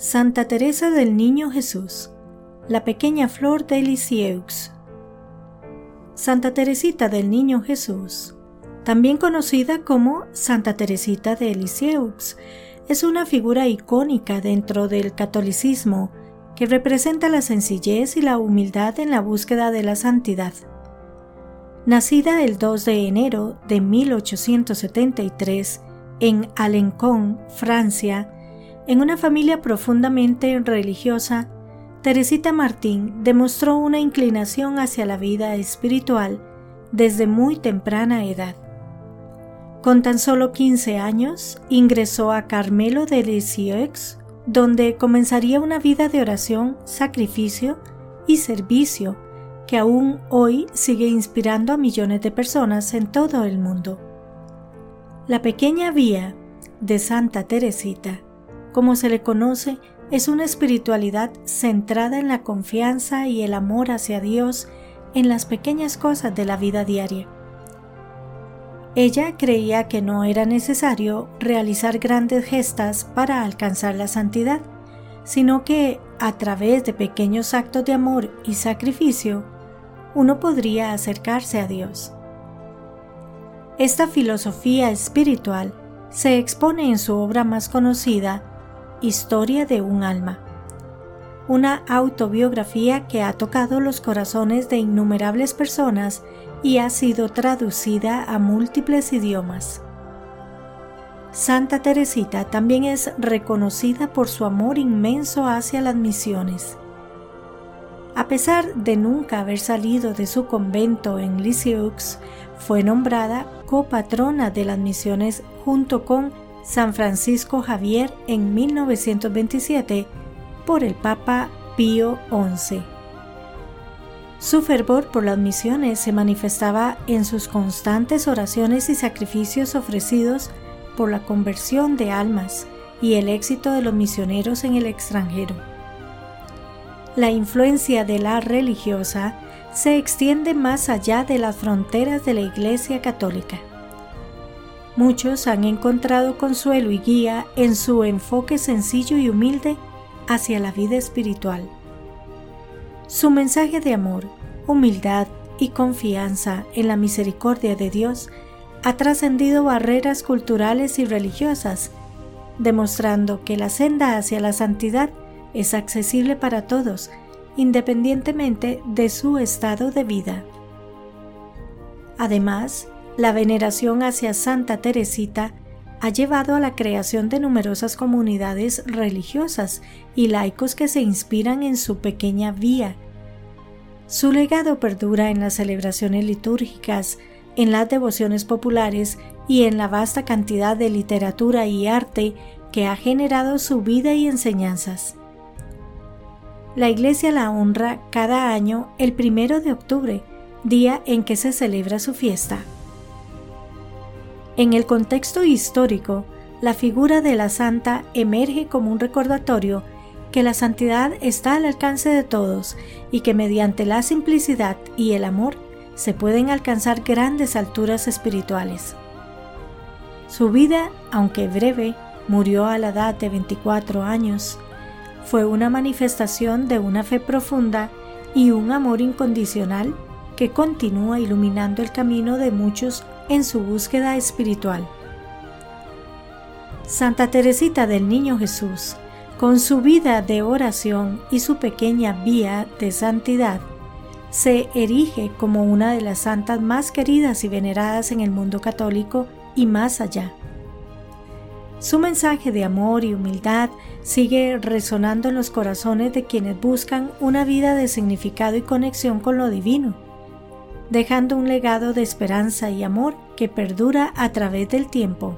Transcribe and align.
Santa 0.00 0.44
Teresa 0.44 0.92
del 0.92 1.16
Niño 1.16 1.50
Jesús, 1.50 2.12
la 2.68 2.84
pequeña 2.84 3.28
flor 3.28 3.66
de 3.66 3.82
Lisieux. 3.82 4.70
Santa 6.14 6.54
Teresita 6.54 7.08
del 7.08 7.28
Niño 7.28 7.62
Jesús, 7.62 8.36
también 8.84 9.16
conocida 9.16 9.82
como 9.82 10.22
Santa 10.30 10.76
Teresita 10.76 11.34
de 11.34 11.52
Lisieux, 11.52 12.36
es 12.88 13.02
una 13.02 13.26
figura 13.26 13.66
icónica 13.66 14.40
dentro 14.40 14.86
del 14.86 15.16
catolicismo 15.16 16.12
que 16.54 16.66
representa 16.66 17.28
la 17.28 17.42
sencillez 17.42 18.16
y 18.16 18.22
la 18.22 18.38
humildad 18.38 19.00
en 19.00 19.10
la 19.10 19.20
búsqueda 19.20 19.72
de 19.72 19.82
la 19.82 19.96
santidad. 19.96 20.52
Nacida 21.86 22.44
el 22.44 22.56
2 22.56 22.84
de 22.84 23.08
enero 23.08 23.58
de 23.66 23.80
1873 23.80 25.80
en 26.20 26.50
Alencon, 26.54 27.40
Francia, 27.48 28.32
en 28.88 29.02
una 29.02 29.18
familia 29.18 29.60
profundamente 29.60 30.58
religiosa, 30.64 31.46
Teresita 32.00 32.54
Martín 32.54 33.22
demostró 33.22 33.76
una 33.76 34.00
inclinación 34.00 34.78
hacia 34.78 35.04
la 35.04 35.18
vida 35.18 35.54
espiritual 35.56 36.40
desde 36.90 37.26
muy 37.26 37.56
temprana 37.56 38.24
edad. 38.24 38.56
Con 39.82 40.00
tan 40.00 40.18
solo 40.18 40.52
15 40.52 40.98
años, 40.98 41.60
ingresó 41.68 42.32
a 42.32 42.46
Carmelo 42.46 43.04
de 43.04 43.22
Lisieux, 43.22 44.18
donde 44.46 44.96
comenzaría 44.96 45.60
una 45.60 45.78
vida 45.78 46.08
de 46.08 46.22
oración, 46.22 46.78
sacrificio 46.84 47.78
y 48.26 48.38
servicio 48.38 49.18
que 49.66 49.76
aún 49.76 50.18
hoy 50.30 50.66
sigue 50.72 51.08
inspirando 51.08 51.74
a 51.74 51.76
millones 51.76 52.22
de 52.22 52.30
personas 52.30 52.94
en 52.94 53.06
todo 53.06 53.44
el 53.44 53.58
mundo. 53.58 54.00
La 55.26 55.42
pequeña 55.42 55.90
vía 55.90 56.34
de 56.80 56.98
Santa 56.98 57.42
Teresita 57.42 58.22
como 58.72 58.96
se 58.96 59.08
le 59.08 59.22
conoce, 59.22 59.78
es 60.10 60.28
una 60.28 60.44
espiritualidad 60.44 61.30
centrada 61.44 62.18
en 62.18 62.28
la 62.28 62.42
confianza 62.42 63.28
y 63.28 63.42
el 63.42 63.54
amor 63.54 63.90
hacia 63.90 64.20
Dios 64.20 64.68
en 65.14 65.28
las 65.28 65.46
pequeñas 65.46 65.96
cosas 65.96 66.34
de 66.34 66.44
la 66.44 66.56
vida 66.56 66.84
diaria. 66.84 67.28
Ella 68.94 69.36
creía 69.36 69.86
que 69.86 70.02
no 70.02 70.24
era 70.24 70.44
necesario 70.44 71.28
realizar 71.38 71.98
grandes 71.98 72.44
gestas 72.44 73.04
para 73.04 73.44
alcanzar 73.44 73.94
la 73.94 74.08
santidad, 74.08 74.60
sino 75.24 75.64
que 75.64 76.00
a 76.18 76.32
través 76.38 76.84
de 76.84 76.94
pequeños 76.94 77.54
actos 77.54 77.84
de 77.84 77.92
amor 77.92 78.32
y 78.44 78.54
sacrificio, 78.54 79.44
uno 80.14 80.40
podría 80.40 80.92
acercarse 80.92 81.60
a 81.60 81.66
Dios. 81.66 82.12
Esta 83.78 84.08
filosofía 84.08 84.90
espiritual 84.90 85.72
se 86.10 86.38
expone 86.38 86.88
en 86.88 86.98
su 86.98 87.14
obra 87.14 87.44
más 87.44 87.68
conocida, 87.68 88.42
Historia 89.00 89.64
de 89.64 89.80
un 89.80 90.02
alma. 90.02 90.40
Una 91.46 91.84
autobiografía 91.88 93.06
que 93.06 93.22
ha 93.22 93.32
tocado 93.32 93.78
los 93.78 94.00
corazones 94.00 94.68
de 94.68 94.78
innumerables 94.78 95.54
personas 95.54 96.24
y 96.64 96.78
ha 96.78 96.90
sido 96.90 97.28
traducida 97.28 98.24
a 98.24 98.40
múltiples 98.40 99.12
idiomas. 99.12 99.82
Santa 101.30 101.80
Teresita 101.80 102.50
también 102.50 102.82
es 102.82 103.12
reconocida 103.18 104.12
por 104.12 104.26
su 104.26 104.44
amor 104.44 104.78
inmenso 104.78 105.46
hacia 105.46 105.80
las 105.80 105.94
misiones. 105.94 106.76
A 108.16 108.26
pesar 108.26 108.74
de 108.74 108.96
nunca 108.96 109.38
haber 109.38 109.60
salido 109.60 110.12
de 110.12 110.26
su 110.26 110.46
convento 110.46 111.20
en 111.20 111.40
Lisieux, 111.40 112.18
fue 112.58 112.82
nombrada 112.82 113.46
copatrona 113.64 114.50
de 114.50 114.64
las 114.64 114.78
misiones 114.78 115.44
junto 115.64 116.04
con 116.04 116.32
San 116.68 116.92
Francisco 116.92 117.62
Javier 117.62 118.12
en 118.26 118.54
1927 118.54 120.06
por 120.66 120.84
el 120.84 120.94
Papa 120.94 121.48
Pío 121.78 122.18
XI. 122.28 122.82
Su 124.38 124.60
fervor 124.60 125.06
por 125.06 125.24
las 125.24 125.38
misiones 125.38 125.98
se 125.98 126.12
manifestaba 126.12 126.98
en 127.06 127.24
sus 127.24 127.48
constantes 127.48 128.28
oraciones 128.28 128.90
y 128.90 128.94
sacrificios 128.94 129.74
ofrecidos 129.74 130.50
por 130.94 131.10
la 131.10 131.20
conversión 131.24 131.96
de 131.96 132.10
almas 132.10 132.66
y 133.00 133.14
el 133.14 133.30
éxito 133.30 133.72
de 133.72 133.80
los 133.80 133.94
misioneros 133.94 134.62
en 134.62 134.76
el 134.76 134.84
extranjero. 134.84 135.54
La 137.16 137.30
influencia 137.30 138.04
de 138.04 138.18
la 138.18 138.40
religiosa 138.40 139.40
se 139.72 139.96
extiende 139.96 140.52
más 140.52 140.90
allá 140.90 141.24
de 141.24 141.38
las 141.38 141.56
fronteras 141.56 142.26
de 142.26 142.34
la 142.34 142.40
Iglesia 142.42 143.00
Católica. 143.00 143.58
Muchos 144.98 145.46
han 145.46 145.62
encontrado 145.62 146.38
consuelo 146.38 146.90
y 146.90 146.98
guía 146.98 147.46
en 147.54 147.76
su 147.76 148.02
enfoque 148.02 148.58
sencillo 148.58 149.16
y 149.16 149.28
humilde 149.28 149.76
hacia 150.26 150.58
la 150.58 150.72
vida 150.72 150.96
espiritual. 150.96 151.70
Su 153.06 153.30
mensaje 153.30 153.78
de 153.78 153.94
amor, 153.94 154.26
humildad 154.66 155.28
y 155.60 155.68
confianza 155.68 156.64
en 156.74 156.88
la 156.88 156.96
misericordia 156.96 157.76
de 157.76 157.90
Dios 157.90 158.28
ha 158.82 158.96
trascendido 158.96 159.62
barreras 159.62 160.24
culturales 160.24 160.98
y 160.98 161.04
religiosas, 161.04 161.92
demostrando 162.58 163.44
que 163.44 163.56
la 163.56 163.68
senda 163.68 164.16
hacia 164.16 164.40
la 164.40 164.52
santidad 164.52 165.10
es 165.54 165.74
accesible 165.74 166.34
para 166.34 166.66
todos, 166.66 167.08
independientemente 167.56 168.82
de 168.84 169.08
su 169.10 169.38
estado 169.38 169.92
de 169.92 170.02
vida. 170.02 170.42
Además, 172.18 172.88
la 173.18 173.32
veneración 173.32 174.04
hacia 174.04 174.32
Santa 174.32 174.76
Teresita 174.76 175.52
ha 176.00 176.08
llevado 176.08 176.54
a 176.54 176.60
la 176.60 176.76
creación 176.76 177.28
de 177.28 177.40
numerosas 177.40 177.96
comunidades 177.96 178.84
religiosas 178.86 179.82
y 180.14 180.28
laicos 180.28 180.76
que 180.76 180.86
se 180.86 181.00
inspiran 181.00 181.64
en 181.64 181.76
su 181.76 181.98
pequeña 181.98 182.52
vía. 182.52 182.94
Su 184.06 184.30
legado 184.30 184.78
perdura 184.78 185.30
en 185.30 185.40
las 185.40 185.54
celebraciones 185.54 186.24
litúrgicas, 186.24 187.18
en 187.56 187.72
las 187.72 187.88
devociones 187.88 188.44
populares 188.44 189.18
y 189.48 189.64
en 189.64 189.78
la 189.78 189.88
vasta 189.88 190.24
cantidad 190.24 190.76
de 190.76 190.88
literatura 190.88 191.66
y 191.66 191.88
arte 191.88 192.34
que 192.70 192.86
ha 192.86 192.94
generado 192.94 193.58
su 193.58 193.82
vida 193.82 194.14
y 194.14 194.28
enseñanzas. 194.28 195.16
La 196.76 196.88
Iglesia 196.88 197.32
la 197.32 197.50
honra 197.50 198.00
cada 198.12 198.54
año 198.54 198.90
el 198.98 199.12
primero 199.12 199.60
de 199.60 199.72
octubre, 199.72 200.22
día 200.62 201.02
en 201.04 201.24
que 201.24 201.34
se 201.34 201.52
celebra 201.52 201.98
su 201.98 202.14
fiesta. 202.14 202.60
En 204.58 204.72
el 204.72 204.86
contexto 204.86 205.44
histórico, 205.44 206.24
la 206.60 206.74
figura 206.74 207.20
de 207.20 207.36
la 207.36 207.48
santa 207.48 208.02
emerge 208.12 208.66
como 208.66 208.90
un 208.90 208.98
recordatorio 208.98 209.84
que 210.32 210.42
la 210.42 210.52
santidad 210.52 211.12
está 211.20 211.54
al 211.54 211.64
alcance 211.64 212.08
de 212.08 212.24
todos 212.24 212.76
y 213.12 213.20
que 213.20 213.34
mediante 213.34 213.86
la 213.86 214.02
simplicidad 214.02 214.76
y 214.96 215.12
el 215.12 215.22
amor 215.22 215.54
se 215.94 216.12
pueden 216.12 216.50
alcanzar 216.50 217.02
grandes 217.02 217.54
alturas 217.54 218.08
espirituales. 218.08 218.96
Su 220.26 220.50
vida, 220.50 220.90
aunque 221.12 221.46
breve, 221.46 221.94
murió 222.26 222.66
a 222.66 222.78
la 222.78 222.88
edad 222.88 223.14
de 223.14 223.28
24 223.28 224.02
años. 224.02 224.58
Fue 225.24 225.44
una 225.44 225.70
manifestación 225.70 226.66
de 226.66 226.80
una 226.80 227.04
fe 227.04 227.20
profunda 227.20 227.90
y 228.34 228.50
un 228.50 228.72
amor 228.72 229.02
incondicional 229.02 229.94
que 230.34 230.50
continúa 230.50 231.20
iluminando 231.20 231.80
el 231.80 231.92
camino 231.92 232.38
de 232.38 232.50
muchos 232.50 233.04
en 233.28 233.44
su 233.44 233.60
búsqueda 233.60 234.16
espiritual. 234.16 234.86
Santa 236.86 237.30
Teresita 237.30 237.86
del 237.86 238.08
Niño 238.08 238.38
Jesús, 238.38 238.96
con 239.38 239.60
su 239.60 239.82
vida 239.82 240.22
de 240.22 240.42
oración 240.42 241.20
y 241.30 241.40
su 241.40 241.56
pequeña 241.56 242.24
vía 242.24 242.66
de 242.80 242.90
santidad, 242.90 243.60
se 244.30 244.68
erige 244.74 245.30
como 245.38 245.64
una 245.64 245.92
de 245.92 246.00
las 246.00 246.20
santas 246.20 246.60
más 246.60 246.90
queridas 246.90 247.44
y 247.44 247.48
veneradas 247.48 248.10
en 248.10 248.20
el 248.20 248.30
mundo 248.30 248.60
católico 248.60 249.26
y 249.54 249.66
más 249.66 250.00
allá. 250.00 250.32
Su 251.78 251.98
mensaje 251.98 252.50
de 252.50 252.64
amor 252.64 253.04
y 253.04 253.14
humildad 253.14 253.70
sigue 254.02 254.58
resonando 254.58 255.28
en 255.28 255.36
los 255.36 255.50
corazones 255.50 256.12
de 256.12 256.24
quienes 256.24 256.60
buscan 256.60 257.12
una 257.20 257.44
vida 257.44 257.74
de 257.74 257.86
significado 257.86 258.56
y 258.56 258.62
conexión 258.62 259.20
con 259.20 259.38
lo 259.38 259.48
divino 259.48 260.07
dejando 260.90 261.36
un 261.36 261.48
legado 261.48 261.92
de 261.92 262.02
esperanza 262.02 262.70
y 262.70 262.82
amor 262.82 263.16
que 263.36 263.48
perdura 263.48 264.12
a 264.16 264.32
través 264.32 264.68
del 264.68 264.88
tiempo. 264.88 265.36